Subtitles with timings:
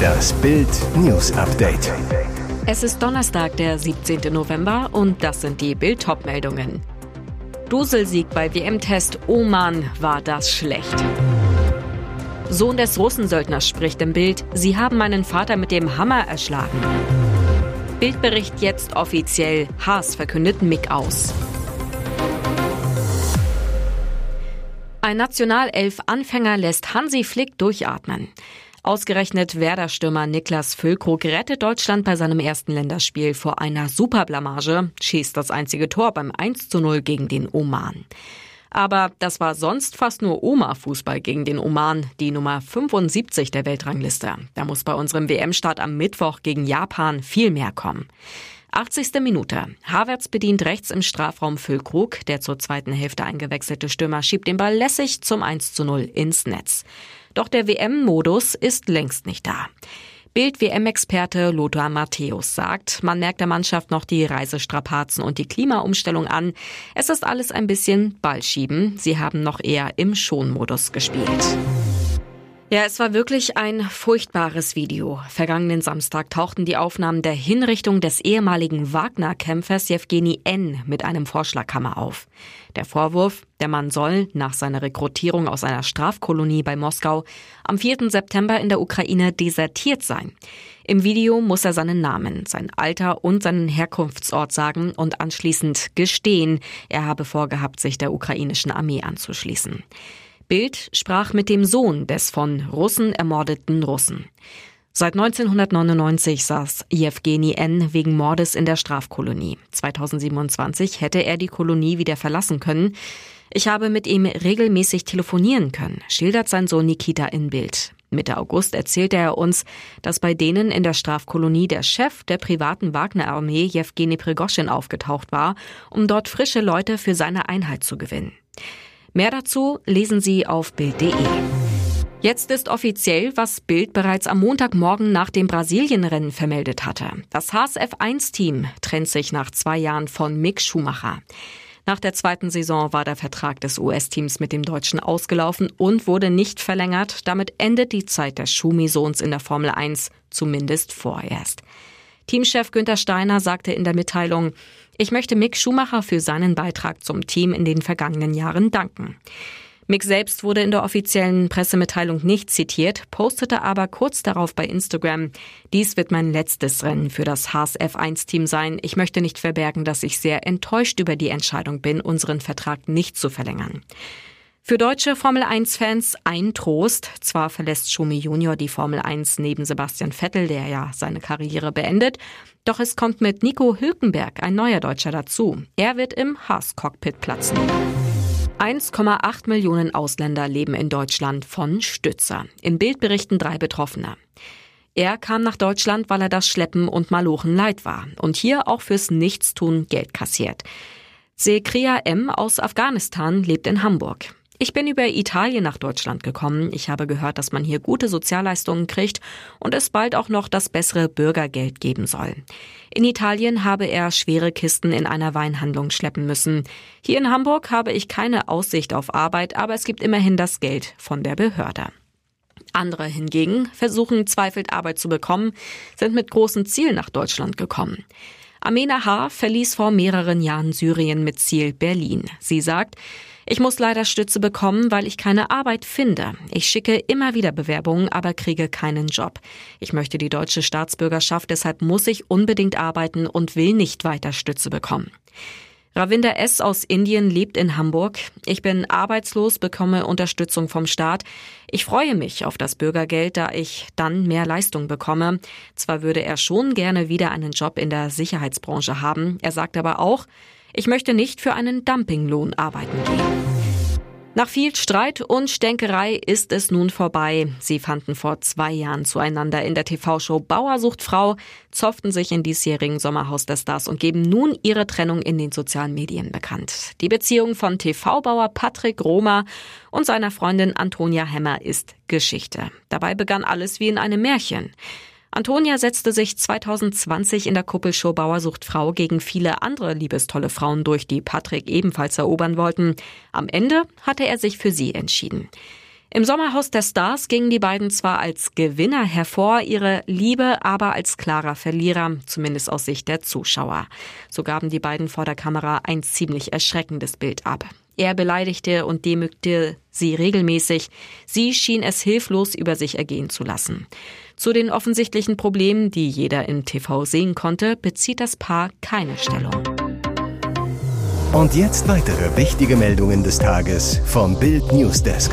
[0.00, 1.92] Das Bild News Update.
[2.66, 4.32] Es ist Donnerstag, der 17.
[4.32, 6.80] November und das sind die Bild meldungen
[7.70, 11.04] Duselsieg bei WM-Test Oman war das schlecht.
[12.48, 16.80] Sohn des Russensöldners spricht im Bild, sie haben meinen Vater mit dem Hammer erschlagen.
[18.00, 21.32] Bildbericht jetzt offiziell, Haas verkündet Mick aus.
[25.10, 28.28] Ein Nationalelf-Anfänger lässt Hansi Flick durchatmen.
[28.84, 35.50] Ausgerechnet Werder-Stürmer Niklas Füllkrug rettet Deutschland bei seinem ersten Länderspiel vor einer Superblamage, schießt das
[35.50, 38.04] einzige Tor beim 1 zu 0 gegen den Oman.
[38.70, 44.36] Aber das war sonst fast nur Oma-Fußball gegen den Oman, die Nummer 75 der Weltrangliste.
[44.54, 48.06] Da muss bei unserem WM-Start am Mittwoch gegen Japan viel mehr kommen.
[48.72, 49.20] 80.
[49.20, 49.66] Minute.
[49.84, 52.24] Havertz bedient rechts im Strafraum Füllkrug.
[52.26, 56.46] Der zur zweiten Hälfte eingewechselte Stürmer schiebt den Ball lässig zum 1 zu 0 ins
[56.46, 56.84] Netz.
[57.34, 59.66] Doch der WM-Modus ist längst nicht da.
[60.32, 66.52] Bild-WM-Experte Lothar Matthäus sagt, man merkt der Mannschaft noch die Reisestrapazen und die Klimaumstellung an.
[66.94, 68.96] Es ist alles ein bisschen Ballschieben.
[68.96, 71.58] Sie haben noch eher im Schonmodus gespielt.
[72.72, 75.20] Ja, es war wirklich ein furchtbares Video.
[75.28, 80.80] Vergangenen Samstag tauchten die Aufnahmen der Hinrichtung des ehemaligen Wagner-Kämpfers Jewgeni N.
[80.86, 82.28] mit einem Vorschlaghammer auf.
[82.76, 87.24] Der Vorwurf, der Mann soll nach seiner Rekrutierung aus einer Strafkolonie bei Moskau
[87.64, 88.08] am 4.
[88.08, 90.30] September in der Ukraine desertiert sein.
[90.86, 96.60] Im Video muss er seinen Namen, sein Alter und seinen Herkunftsort sagen und anschließend gestehen,
[96.88, 99.82] er habe vorgehabt, sich der ukrainischen Armee anzuschließen.
[100.50, 104.24] Bild sprach mit dem Sohn des von Russen ermordeten Russen.
[104.92, 107.94] Seit 1999 saß Jewgeni N.
[107.94, 109.58] wegen Mordes in der Strafkolonie.
[109.70, 112.96] 2027 hätte er die Kolonie wieder verlassen können.
[113.52, 117.94] Ich habe mit ihm regelmäßig telefonieren können, schildert sein Sohn Nikita in Bild.
[118.10, 119.64] Mitte August erzählte er uns,
[120.02, 125.54] dass bei denen in der Strafkolonie der Chef der privaten Wagner-Armee Jewgeni Prigoschin aufgetaucht war,
[125.90, 128.32] um dort frische Leute für seine Einheit zu gewinnen.
[129.12, 131.12] Mehr dazu lesen Sie auf Bild.de.
[132.22, 137.10] Jetzt ist offiziell, was Bild bereits am Montagmorgen nach dem Brasilienrennen vermeldet hatte.
[137.30, 141.22] Das HSF1-Team trennt sich nach zwei Jahren von Mick Schumacher.
[141.86, 146.30] Nach der zweiten Saison war der Vertrag des US-Teams mit dem Deutschen ausgelaufen und wurde
[146.30, 147.26] nicht verlängert.
[147.26, 151.62] Damit endet die Zeit des Schumi-Sohns in der Formel 1, zumindest vorerst.
[152.26, 154.52] Teamchef Günther Steiner sagte in der Mitteilung,
[155.00, 159.16] ich möchte Mick Schumacher für seinen Beitrag zum Team in den vergangenen Jahren danken.
[159.86, 165.30] Mick selbst wurde in der offiziellen Pressemitteilung nicht zitiert, postete aber kurz darauf bei Instagram,
[165.72, 168.78] dies wird mein letztes Rennen für das Haas F1-Team sein.
[168.82, 173.16] Ich möchte nicht verbergen, dass ich sehr enttäuscht über die Entscheidung bin, unseren Vertrag nicht
[173.16, 173.80] zu verlängern.
[174.70, 177.10] Für deutsche Formel 1-Fans ein Trost.
[177.22, 182.18] Zwar verlässt Schumi Junior die Formel 1 neben Sebastian Vettel, der ja seine Karriere beendet,
[182.64, 185.60] doch es kommt mit Nico Hülkenberg ein neuer Deutscher dazu.
[185.74, 187.58] Er wird im Haas-Cockpit platzen.
[188.60, 192.46] 1,8 Millionen Ausländer leben in Deutschland von Stützer.
[192.62, 194.16] Im Bild berichten drei Betroffene.
[194.94, 198.82] Er kam nach Deutschland, weil er das Schleppen und Malochen leid war und hier auch
[198.82, 200.62] fürs Nichtstun Geld kassiert.
[201.34, 202.30] Sekria M.
[202.30, 204.36] aus Afghanistan lebt in Hamburg.
[204.62, 206.68] Ich bin über Italien nach Deutschland gekommen.
[206.74, 209.20] Ich habe gehört, dass man hier gute Sozialleistungen kriegt
[209.58, 212.34] und es bald auch noch das bessere Bürgergeld geben soll.
[212.92, 216.64] In Italien habe er schwere Kisten in einer Weinhandlung schleppen müssen.
[217.02, 220.92] Hier in Hamburg habe ich keine Aussicht auf Arbeit, aber es gibt immerhin das Geld
[220.98, 221.86] von der Behörde.
[222.74, 225.54] Andere hingegen versuchen zweifelt Arbeit zu bekommen,
[225.96, 228.04] sind mit großen Zielen nach Deutschland gekommen.
[228.60, 229.30] Amena H.
[229.30, 232.24] verließ vor mehreren Jahren Syrien mit Ziel Berlin.
[232.40, 232.96] Sie sagt,
[233.46, 236.34] ich muss leider Stütze bekommen, weil ich keine Arbeit finde.
[236.52, 239.40] Ich schicke immer wieder Bewerbungen, aber kriege keinen Job.
[239.80, 244.68] Ich möchte die deutsche Staatsbürgerschaft, deshalb muss ich unbedingt arbeiten und will nicht weiter Stütze
[244.68, 245.10] bekommen.
[245.96, 246.60] Ravinder S.
[246.60, 248.18] aus Indien lebt in Hamburg.
[248.46, 251.24] Ich bin arbeitslos, bekomme Unterstützung vom Staat.
[251.70, 255.40] Ich freue mich auf das Bürgergeld, da ich dann mehr Leistung bekomme.
[255.74, 259.38] Zwar würde er schon gerne wieder einen Job in der Sicherheitsbranche haben.
[259.42, 260.26] Er sagt aber auch,
[260.72, 263.69] ich möchte nicht für einen Dumpinglohn arbeiten gehen.
[264.40, 267.48] Nach viel Streit und Stänkerei ist es nun vorbei.
[267.58, 271.36] Sie fanden vor zwei Jahren zueinander in der TV-Show Bauersucht Frau,
[271.70, 275.92] zofften sich im diesjährigen Sommerhaus der Stars und geben nun ihre Trennung in den sozialen
[275.92, 276.92] Medien bekannt.
[277.02, 279.44] Die Beziehung von TV-Bauer Patrick Roma
[279.90, 282.70] und seiner Freundin Antonia Hemmer ist Geschichte.
[282.88, 284.72] Dabei begann alles wie in einem Märchen.
[285.32, 291.06] Antonia setzte sich 2020 in der Kuppelshow Bauersucht Frau gegen viele andere liebestolle Frauen durch,
[291.06, 292.96] die Patrick ebenfalls erobern wollten.
[293.30, 295.48] Am Ende hatte er sich für sie entschieden.
[296.12, 301.16] Im Sommerhaus der Stars gingen die beiden zwar als Gewinner hervor, ihre Liebe aber als
[301.16, 303.86] klarer Verlierer, zumindest aus Sicht der Zuschauer.
[304.28, 307.64] So gaben die beiden vor der Kamera ein ziemlich erschreckendes Bild ab.
[307.96, 310.88] Er beleidigte und demütigte sie regelmäßig.
[311.26, 313.86] Sie schien es hilflos über sich ergehen zu lassen.
[314.40, 319.52] Zu den offensichtlichen Problemen, die jeder im TV sehen konnte, bezieht das Paar keine Stellung.
[321.34, 325.32] Und jetzt weitere wichtige Meldungen des Tages vom Bild Newsdesk.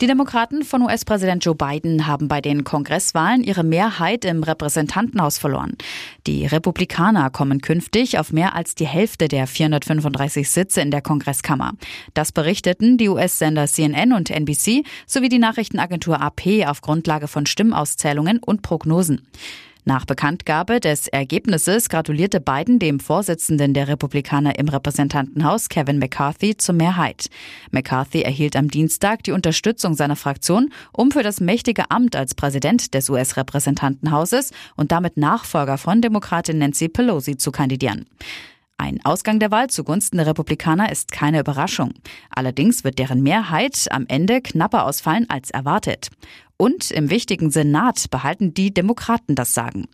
[0.00, 5.76] Die Demokraten von US-Präsident Joe Biden haben bei den Kongresswahlen ihre Mehrheit im Repräsentantenhaus verloren.
[6.24, 11.72] Die Republikaner kommen künftig auf mehr als die Hälfte der 435 Sitze in der Kongresskammer.
[12.14, 18.38] Das berichteten die US-Sender CNN und NBC sowie die Nachrichtenagentur AP auf Grundlage von Stimmauszählungen
[18.38, 19.26] und Prognosen.
[19.88, 26.74] Nach Bekanntgabe des Ergebnisses gratulierte Biden dem Vorsitzenden der Republikaner im Repräsentantenhaus, Kevin McCarthy, zur
[26.74, 27.30] Mehrheit.
[27.70, 32.92] McCarthy erhielt am Dienstag die Unterstützung seiner Fraktion, um für das mächtige Amt als Präsident
[32.92, 38.04] des US-Repräsentantenhauses und damit Nachfolger von Demokratin Nancy Pelosi zu kandidieren.
[38.80, 41.94] Ein Ausgang der Wahl zugunsten der Republikaner ist keine Überraschung.
[42.30, 46.10] Allerdings wird deren Mehrheit am Ende knapper ausfallen als erwartet.
[46.56, 49.88] Und im wichtigen Senat behalten die Demokraten das Sagen.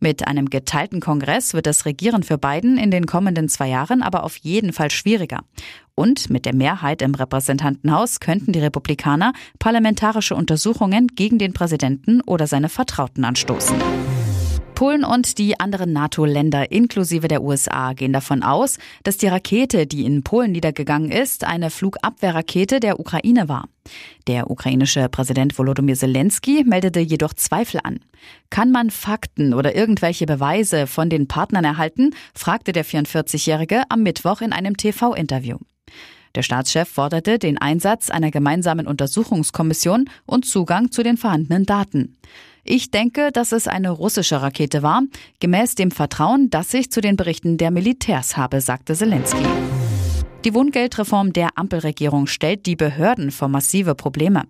[0.00, 4.24] Mit einem geteilten Kongress wird das Regieren für Biden in den kommenden zwei Jahren aber
[4.24, 5.40] auf jeden Fall schwieriger.
[5.94, 12.48] Und mit der Mehrheit im Repräsentantenhaus könnten die Republikaner parlamentarische Untersuchungen gegen den Präsidenten oder
[12.48, 13.76] seine Vertrauten anstoßen.
[14.74, 20.04] Polen und die anderen NATO-Länder inklusive der USA gehen davon aus, dass die Rakete, die
[20.04, 23.68] in Polen niedergegangen ist, eine Flugabwehrrakete der Ukraine war.
[24.26, 28.00] Der ukrainische Präsident Volodymyr Zelensky meldete jedoch Zweifel an.
[28.50, 32.10] Kann man Fakten oder irgendwelche Beweise von den Partnern erhalten?
[32.34, 35.58] fragte der 44-Jährige am Mittwoch in einem TV-Interview.
[36.34, 42.16] Der Staatschef forderte den Einsatz einer gemeinsamen Untersuchungskommission und Zugang zu den vorhandenen Daten.
[42.64, 45.02] Ich denke, dass es eine russische Rakete war,
[45.38, 49.44] gemäß dem Vertrauen, das ich zu den Berichten der Militärs habe, sagte Zelensky.
[50.44, 54.42] Die Wohngeldreform der Ampelregierung stellt die Behörden vor massive Probleme.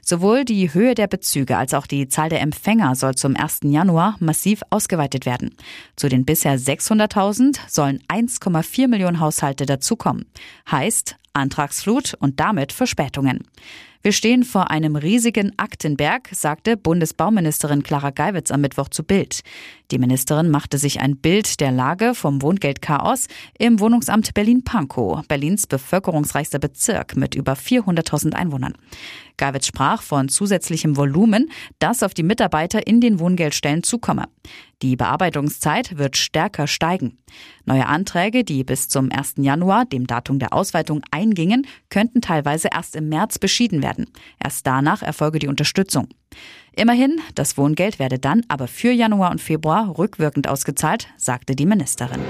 [0.00, 3.60] Sowohl die Höhe der Bezüge als auch die Zahl der Empfänger soll zum 1.
[3.64, 5.56] Januar massiv ausgeweitet werden.
[5.96, 10.26] Zu den bisher 600.000 sollen 1,4 Millionen Haushalte dazukommen.
[10.70, 13.40] Heißt Antragsflut und damit Verspätungen.
[14.02, 19.40] Wir stehen vor einem riesigen Aktenberg, sagte Bundesbauministerin Clara Geiwitz am Mittwoch zu Bild.
[19.90, 23.26] Die Ministerin machte sich ein Bild der Lage vom Wohngeldchaos
[23.58, 28.72] im Wohnungsamt Berlin-Pankow, Berlins bevölkerungsreichster Bezirk mit über 400.000 Einwohnern.
[29.36, 34.28] Geiwitz sprach von zusätzlichem Volumen, das auf die Mitarbeiter in den Wohngeldstellen zukomme.
[34.82, 37.18] Die Bearbeitungszeit wird stärker steigen.
[37.66, 39.34] Neue Anträge, die bis zum 1.
[39.36, 44.06] Januar, dem Datum der Ausweitung, eingingen, könnten teilweise erst im März beschieden werden.
[44.42, 46.08] Erst danach erfolge die Unterstützung.
[46.74, 52.20] Immerhin, das Wohngeld werde dann aber für Januar und Februar rückwirkend ausgezahlt, sagte die Ministerin.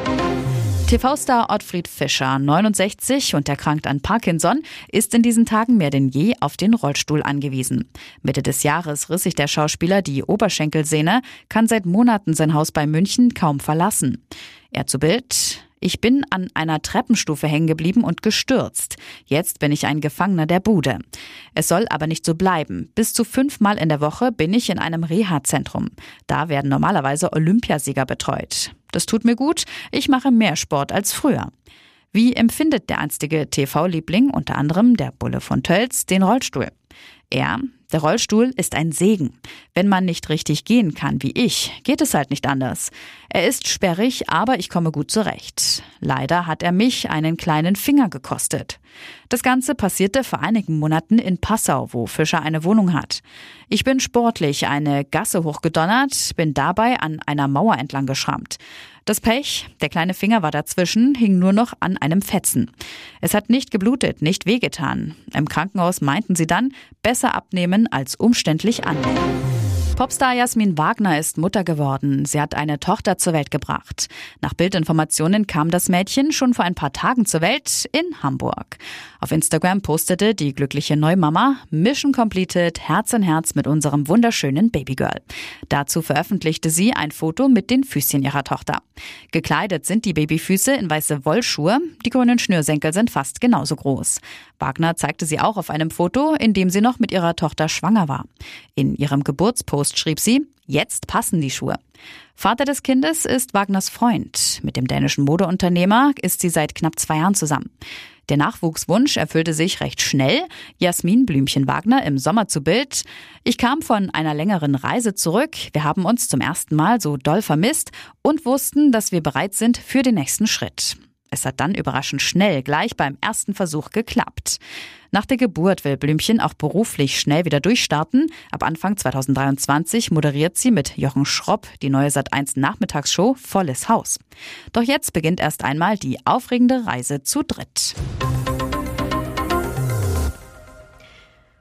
[0.90, 6.34] TV-Star Ottfried Fischer, 69 und erkrankt an Parkinson, ist in diesen Tagen mehr denn je
[6.40, 7.88] auf den Rollstuhl angewiesen.
[8.22, 12.88] Mitte des Jahres riss sich der Schauspieler die Oberschenkelsehne, kann seit Monaten sein Haus bei
[12.88, 14.26] München kaum verlassen.
[14.72, 18.96] Er zu Bild, ich bin an einer Treppenstufe hängen geblieben und gestürzt.
[19.26, 20.98] Jetzt bin ich ein Gefangener der Bude.
[21.54, 22.90] Es soll aber nicht so bleiben.
[22.96, 25.90] Bis zu fünfmal in der Woche bin ich in einem Reha-Zentrum.
[26.26, 28.72] Da werden normalerweise Olympiasieger betreut.
[28.92, 29.64] Das tut mir gut.
[29.90, 31.50] Ich mache mehr Sport als früher.
[32.12, 36.68] Wie empfindet der einstige TV-Liebling, unter anderem der Bulle von Tölz, den Rollstuhl?
[37.30, 37.60] Er,
[37.92, 39.38] der Rollstuhl ist ein Segen.
[39.74, 42.90] Wenn man nicht richtig gehen kann wie ich, geht es halt nicht anders.
[43.28, 45.82] Er ist sperrig, aber ich komme gut zurecht.
[46.00, 48.80] Leider hat er mich einen kleinen Finger gekostet.
[49.28, 53.20] Das Ganze passierte vor einigen Monaten in Passau, wo Fischer eine Wohnung hat.
[53.68, 58.58] Ich bin sportlich eine Gasse hochgedonnert, bin dabei an einer Mauer entlang geschrammt.
[59.04, 62.70] Das Pech, der kleine Finger war dazwischen, hing nur noch an einem Fetzen.
[63.20, 65.16] Es hat nicht geblutet, nicht wehgetan.
[65.34, 69.59] Im Krankenhaus meinten sie dann, besser abnehmen als umständlich annehmen.
[70.00, 72.24] Popstar Jasmin Wagner ist Mutter geworden.
[72.24, 74.08] Sie hat eine Tochter zur Welt gebracht.
[74.40, 78.78] Nach Bildinformationen kam das Mädchen schon vor ein paar Tagen zur Welt in Hamburg.
[79.20, 85.20] Auf Instagram postete die glückliche Neumama Mission completed, Herz in Herz mit unserem wunderschönen Babygirl.
[85.68, 88.78] Dazu veröffentlichte sie ein Foto mit den Füßchen ihrer Tochter.
[89.32, 91.78] Gekleidet sind die Babyfüße in weiße Wollschuhe.
[92.06, 94.20] Die grünen Schnürsenkel sind fast genauso groß.
[94.58, 98.08] Wagner zeigte sie auch auf einem Foto, in dem sie noch mit ihrer Tochter schwanger
[98.08, 98.24] war.
[98.74, 101.74] In ihrem Geburtspost schrieb sie, Jetzt passen die Schuhe.
[102.36, 104.60] Vater des Kindes ist Wagners Freund.
[104.62, 107.70] Mit dem dänischen Modeunternehmer ist sie seit knapp zwei Jahren zusammen.
[108.28, 110.42] Der Nachwuchswunsch erfüllte sich recht schnell.
[110.78, 113.02] Jasmin Blümchen Wagner im Sommer zu Bild.
[113.42, 115.56] Ich kam von einer längeren Reise zurück.
[115.72, 117.90] Wir haben uns zum ersten Mal so doll vermisst
[118.22, 120.96] und wussten, dass wir bereit sind für den nächsten Schritt.
[121.32, 124.58] Es hat dann überraschend schnell gleich beim ersten Versuch geklappt.
[125.12, 128.26] Nach der Geburt will Blümchen auch beruflich schnell wieder durchstarten.
[128.50, 134.18] Ab Anfang 2023 moderiert sie mit Jochen Schropp die neue Sat1 Nachmittagsshow Volles Haus.
[134.72, 137.94] Doch jetzt beginnt erst einmal die aufregende Reise zu dritt.